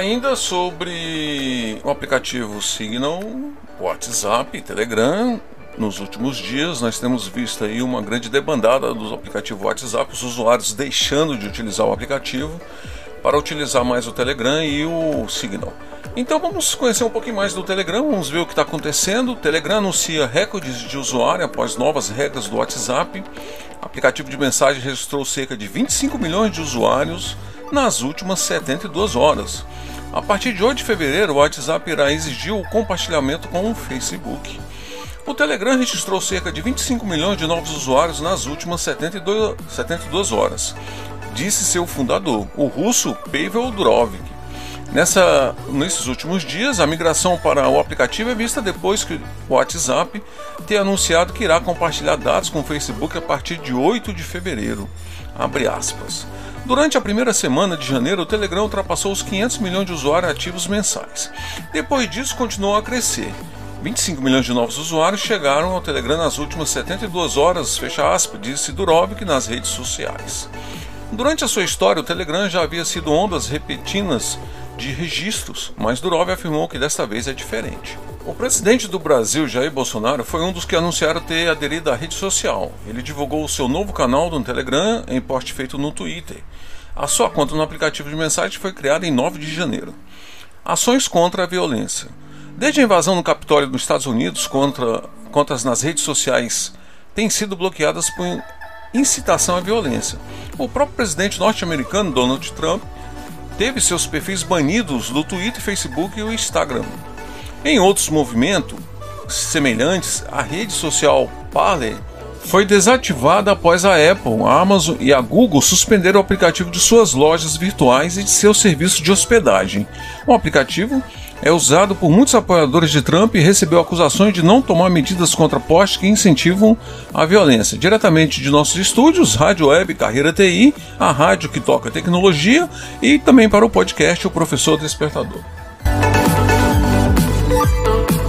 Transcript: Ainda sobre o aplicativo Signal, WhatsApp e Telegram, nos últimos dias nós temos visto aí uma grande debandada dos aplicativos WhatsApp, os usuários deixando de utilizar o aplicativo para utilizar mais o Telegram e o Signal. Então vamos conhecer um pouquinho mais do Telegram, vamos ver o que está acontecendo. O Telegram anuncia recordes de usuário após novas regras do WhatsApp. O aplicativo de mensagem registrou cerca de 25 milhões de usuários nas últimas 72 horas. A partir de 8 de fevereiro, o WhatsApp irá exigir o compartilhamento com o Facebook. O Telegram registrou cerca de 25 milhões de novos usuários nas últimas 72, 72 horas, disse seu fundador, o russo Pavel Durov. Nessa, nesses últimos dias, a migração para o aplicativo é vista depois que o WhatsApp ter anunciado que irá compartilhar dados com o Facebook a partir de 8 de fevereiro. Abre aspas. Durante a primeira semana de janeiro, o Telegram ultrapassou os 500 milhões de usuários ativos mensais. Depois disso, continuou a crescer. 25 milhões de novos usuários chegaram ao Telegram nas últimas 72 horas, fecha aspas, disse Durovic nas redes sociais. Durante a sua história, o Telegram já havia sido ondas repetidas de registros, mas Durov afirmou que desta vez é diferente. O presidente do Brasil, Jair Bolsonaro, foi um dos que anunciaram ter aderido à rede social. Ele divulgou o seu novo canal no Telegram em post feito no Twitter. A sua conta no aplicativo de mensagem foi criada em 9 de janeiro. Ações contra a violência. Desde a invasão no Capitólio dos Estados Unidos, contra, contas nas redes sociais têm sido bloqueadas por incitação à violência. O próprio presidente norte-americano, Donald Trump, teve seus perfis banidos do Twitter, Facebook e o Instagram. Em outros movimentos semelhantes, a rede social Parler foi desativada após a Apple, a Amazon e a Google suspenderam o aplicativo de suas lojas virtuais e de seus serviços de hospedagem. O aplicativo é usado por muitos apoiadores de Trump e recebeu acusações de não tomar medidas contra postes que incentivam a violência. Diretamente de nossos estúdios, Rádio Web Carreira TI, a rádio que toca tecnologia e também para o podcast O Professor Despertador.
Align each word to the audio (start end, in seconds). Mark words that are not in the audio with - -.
Ainda 0.00 0.34
sobre 0.34 1.78
o 1.84 1.90
aplicativo 1.90 2.62
Signal, 2.62 3.20
WhatsApp 3.78 4.56
e 4.56 4.62
Telegram, 4.62 5.38
nos 5.76 6.00
últimos 6.00 6.38
dias 6.38 6.80
nós 6.80 6.98
temos 6.98 7.28
visto 7.28 7.64
aí 7.64 7.82
uma 7.82 8.00
grande 8.00 8.30
debandada 8.30 8.94
dos 8.94 9.12
aplicativos 9.12 9.62
WhatsApp, 9.62 10.10
os 10.10 10.22
usuários 10.22 10.72
deixando 10.72 11.36
de 11.36 11.46
utilizar 11.46 11.86
o 11.86 11.92
aplicativo 11.92 12.58
para 13.22 13.36
utilizar 13.36 13.84
mais 13.84 14.06
o 14.06 14.12
Telegram 14.12 14.64
e 14.64 14.86
o 14.86 15.28
Signal. 15.28 15.74
Então 16.16 16.40
vamos 16.40 16.74
conhecer 16.74 17.04
um 17.04 17.10
pouquinho 17.10 17.36
mais 17.36 17.52
do 17.52 17.62
Telegram, 17.62 18.10
vamos 18.10 18.30
ver 18.30 18.38
o 18.38 18.46
que 18.46 18.52
está 18.52 18.62
acontecendo. 18.62 19.32
O 19.32 19.36
Telegram 19.36 19.76
anuncia 19.76 20.26
recordes 20.26 20.78
de 20.78 20.96
usuário 20.96 21.44
após 21.44 21.76
novas 21.76 22.08
regras 22.08 22.48
do 22.48 22.56
WhatsApp. 22.56 23.22
O 23.82 23.84
aplicativo 23.84 24.30
de 24.30 24.38
mensagem 24.38 24.80
registrou 24.80 25.26
cerca 25.26 25.54
de 25.54 25.68
25 25.68 26.16
milhões 26.16 26.52
de 26.52 26.62
usuários 26.62 27.36
nas 27.70 28.00
últimas 28.00 28.40
72 28.40 29.14
horas. 29.14 29.64
A 30.12 30.20
partir 30.20 30.52
de 30.52 30.64
8 30.64 30.78
de 30.78 30.84
fevereiro, 30.84 31.34
o 31.34 31.36
WhatsApp 31.36 31.88
irá 31.88 32.10
exigir 32.12 32.52
o 32.52 32.64
compartilhamento 32.64 33.46
com 33.46 33.70
o 33.70 33.74
Facebook. 33.74 34.58
O 35.24 35.32
Telegram 35.32 35.78
registrou 35.78 36.20
cerca 36.20 36.50
de 36.50 36.60
25 36.60 37.06
milhões 37.06 37.36
de 37.38 37.46
novos 37.46 37.70
usuários 37.70 38.20
nas 38.20 38.46
últimas 38.46 38.80
72, 38.80 39.54
72 39.68 40.32
horas, 40.32 40.74
disse 41.32 41.64
seu 41.64 41.86
fundador, 41.86 42.48
o 42.56 42.66
russo 42.66 43.14
Pavel 43.26 43.70
Durov. 43.70 44.12
Nessa, 44.92 45.54
nesses 45.68 46.08
últimos 46.08 46.42
dias, 46.42 46.80
a 46.80 46.86
migração 46.88 47.38
para 47.38 47.68
o 47.68 47.78
aplicativo 47.78 48.30
é 48.30 48.34
vista 48.34 48.60
depois 48.60 49.04
que 49.04 49.20
o 49.48 49.54
WhatsApp 49.54 50.20
ter 50.66 50.78
anunciado 50.78 51.32
que 51.32 51.44
irá 51.44 51.60
compartilhar 51.60 52.16
dados 52.16 52.50
com 52.50 52.58
o 52.58 52.64
Facebook 52.64 53.16
a 53.16 53.22
partir 53.22 53.58
de 53.58 53.72
8 53.72 54.12
de 54.12 54.24
fevereiro. 54.24 54.90
Abre 55.38 55.68
aspas. 55.68 56.26
Durante 56.70 56.96
a 56.96 57.00
primeira 57.00 57.32
semana 57.32 57.76
de 57.76 57.84
janeiro, 57.84 58.22
o 58.22 58.24
Telegram 58.24 58.62
ultrapassou 58.62 59.10
os 59.10 59.22
500 59.22 59.58
milhões 59.58 59.86
de 59.86 59.92
usuários 59.92 60.30
ativos 60.30 60.68
mensais. 60.68 61.28
Depois 61.72 62.08
disso, 62.08 62.36
continuou 62.36 62.76
a 62.76 62.82
crescer. 62.82 63.34
25 63.82 64.22
milhões 64.22 64.46
de 64.46 64.52
novos 64.52 64.78
usuários 64.78 65.20
chegaram 65.20 65.70
ao 65.70 65.80
Telegram 65.80 66.16
nas 66.16 66.38
últimas 66.38 66.70
72 66.70 67.36
horas, 67.36 67.76
fecha 67.76 68.14
aspas, 68.14 68.40
disse 68.40 68.70
Durovic 68.70 69.24
nas 69.24 69.48
redes 69.48 69.70
sociais. 69.70 70.48
Durante 71.12 71.44
a 71.44 71.48
sua 71.48 71.64
história, 71.64 72.00
o 72.00 72.04
Telegram 72.04 72.48
já 72.48 72.62
havia 72.62 72.84
sido 72.84 73.12
ondas 73.12 73.48
repetidas 73.48 74.38
de 74.78 74.92
registros, 74.92 75.72
mas 75.76 76.00
Durov 76.00 76.30
afirmou 76.30 76.68
que 76.68 76.78
desta 76.78 77.04
vez 77.04 77.26
é 77.26 77.32
diferente. 77.32 77.98
O 78.24 78.32
presidente 78.32 78.86
do 78.86 78.98
Brasil, 78.98 79.48
Jair 79.48 79.72
Bolsonaro, 79.72 80.24
foi 80.24 80.40
um 80.40 80.52
dos 80.52 80.64
que 80.64 80.76
anunciaram 80.76 81.20
ter 81.20 81.50
aderido 81.50 81.90
à 81.90 81.96
rede 81.96 82.14
social. 82.14 82.70
Ele 82.86 83.02
divulgou 83.02 83.44
o 83.44 83.48
seu 83.48 83.66
novo 83.66 83.92
canal 83.92 84.30
no 84.30 84.42
Telegram 84.44 85.02
em 85.08 85.20
post 85.20 85.52
feito 85.52 85.76
no 85.76 85.90
Twitter. 85.90 86.44
A 86.94 87.08
sua 87.08 87.28
conta 87.28 87.56
no 87.56 87.62
aplicativo 87.62 88.08
de 88.08 88.14
mensagem 88.14 88.58
foi 88.58 88.72
criada 88.72 89.04
em 89.04 89.10
9 89.10 89.40
de 89.40 89.52
janeiro. 89.52 89.92
Ações 90.64 91.08
contra 91.08 91.42
a 91.42 91.46
violência. 91.46 92.08
Desde 92.56 92.80
a 92.80 92.84
invasão 92.84 93.16
no 93.16 93.22
Capitólio 93.22 93.68
dos 93.68 93.82
Estados 93.82 94.06
Unidos, 94.06 94.46
contra, 94.46 95.02
contas 95.32 95.64
nas 95.64 95.82
redes 95.82 96.04
sociais 96.04 96.72
têm 97.16 97.28
sido 97.28 97.56
bloqueadas 97.56 98.08
por 98.10 98.42
incitação 98.92 99.56
à 99.56 99.60
violência. 99.60 100.18
O 100.58 100.68
próprio 100.68 100.96
presidente 100.96 101.38
norte-americano, 101.38 102.12
Donald 102.12 102.52
Trump, 102.52 102.82
teve 103.56 103.80
seus 103.80 104.06
perfis 104.06 104.42
banidos 104.42 105.10
do 105.10 105.22
Twitter, 105.22 105.60
Facebook 105.60 106.18
e 106.18 106.22
o 106.22 106.32
Instagram. 106.32 106.84
Em 107.64 107.78
outros 107.78 108.08
movimentos 108.08 108.78
semelhantes, 109.28 110.24
a 110.30 110.42
rede 110.42 110.72
social 110.72 111.30
Parler 111.52 111.96
foi 112.44 112.64
desativada 112.64 113.52
após 113.52 113.84
a 113.84 113.94
Apple, 113.94 114.42
a 114.44 114.60
Amazon 114.60 114.96
e 114.98 115.12
a 115.12 115.20
Google 115.20 115.60
suspenderam 115.60 116.18
o 116.18 116.22
aplicativo 116.22 116.70
de 116.70 116.80
suas 116.80 117.12
lojas 117.12 117.56
virtuais 117.56 118.16
e 118.16 118.24
de 118.24 118.30
seus 118.30 118.58
serviços 118.60 119.00
de 119.00 119.12
hospedagem. 119.12 119.86
O 120.26 120.32
aplicativo 120.32 121.02
é 121.42 121.50
usado 121.50 121.94
por 121.94 122.10
muitos 122.10 122.34
apoiadores 122.34 122.90
de 122.90 123.02
Trump 123.02 123.34
e 123.34 123.40
recebeu 123.40 123.80
acusações 123.80 124.32
de 124.32 124.42
não 124.42 124.60
tomar 124.60 124.90
medidas 124.90 125.34
contra 125.34 125.58
postes 125.60 125.98
que 125.98 126.08
incentivam 126.08 126.76
a 127.12 127.24
violência. 127.24 127.78
Diretamente 127.78 128.40
de 128.40 128.50
nossos 128.50 128.76
estúdios, 128.76 129.34
Rádio 129.34 129.68
Web 129.68 129.94
Carreira 129.94 130.32
TI, 130.32 130.74
a 130.98 131.10
rádio 131.10 131.48
que 131.48 131.60
toca 131.60 131.90
tecnologia 131.90 132.68
e 133.00 133.18
também 133.18 133.48
para 133.48 133.64
o 133.64 133.70
podcast 133.70 134.26
O 134.26 134.30
Professor 134.30 134.78
Despertador. 134.78 135.59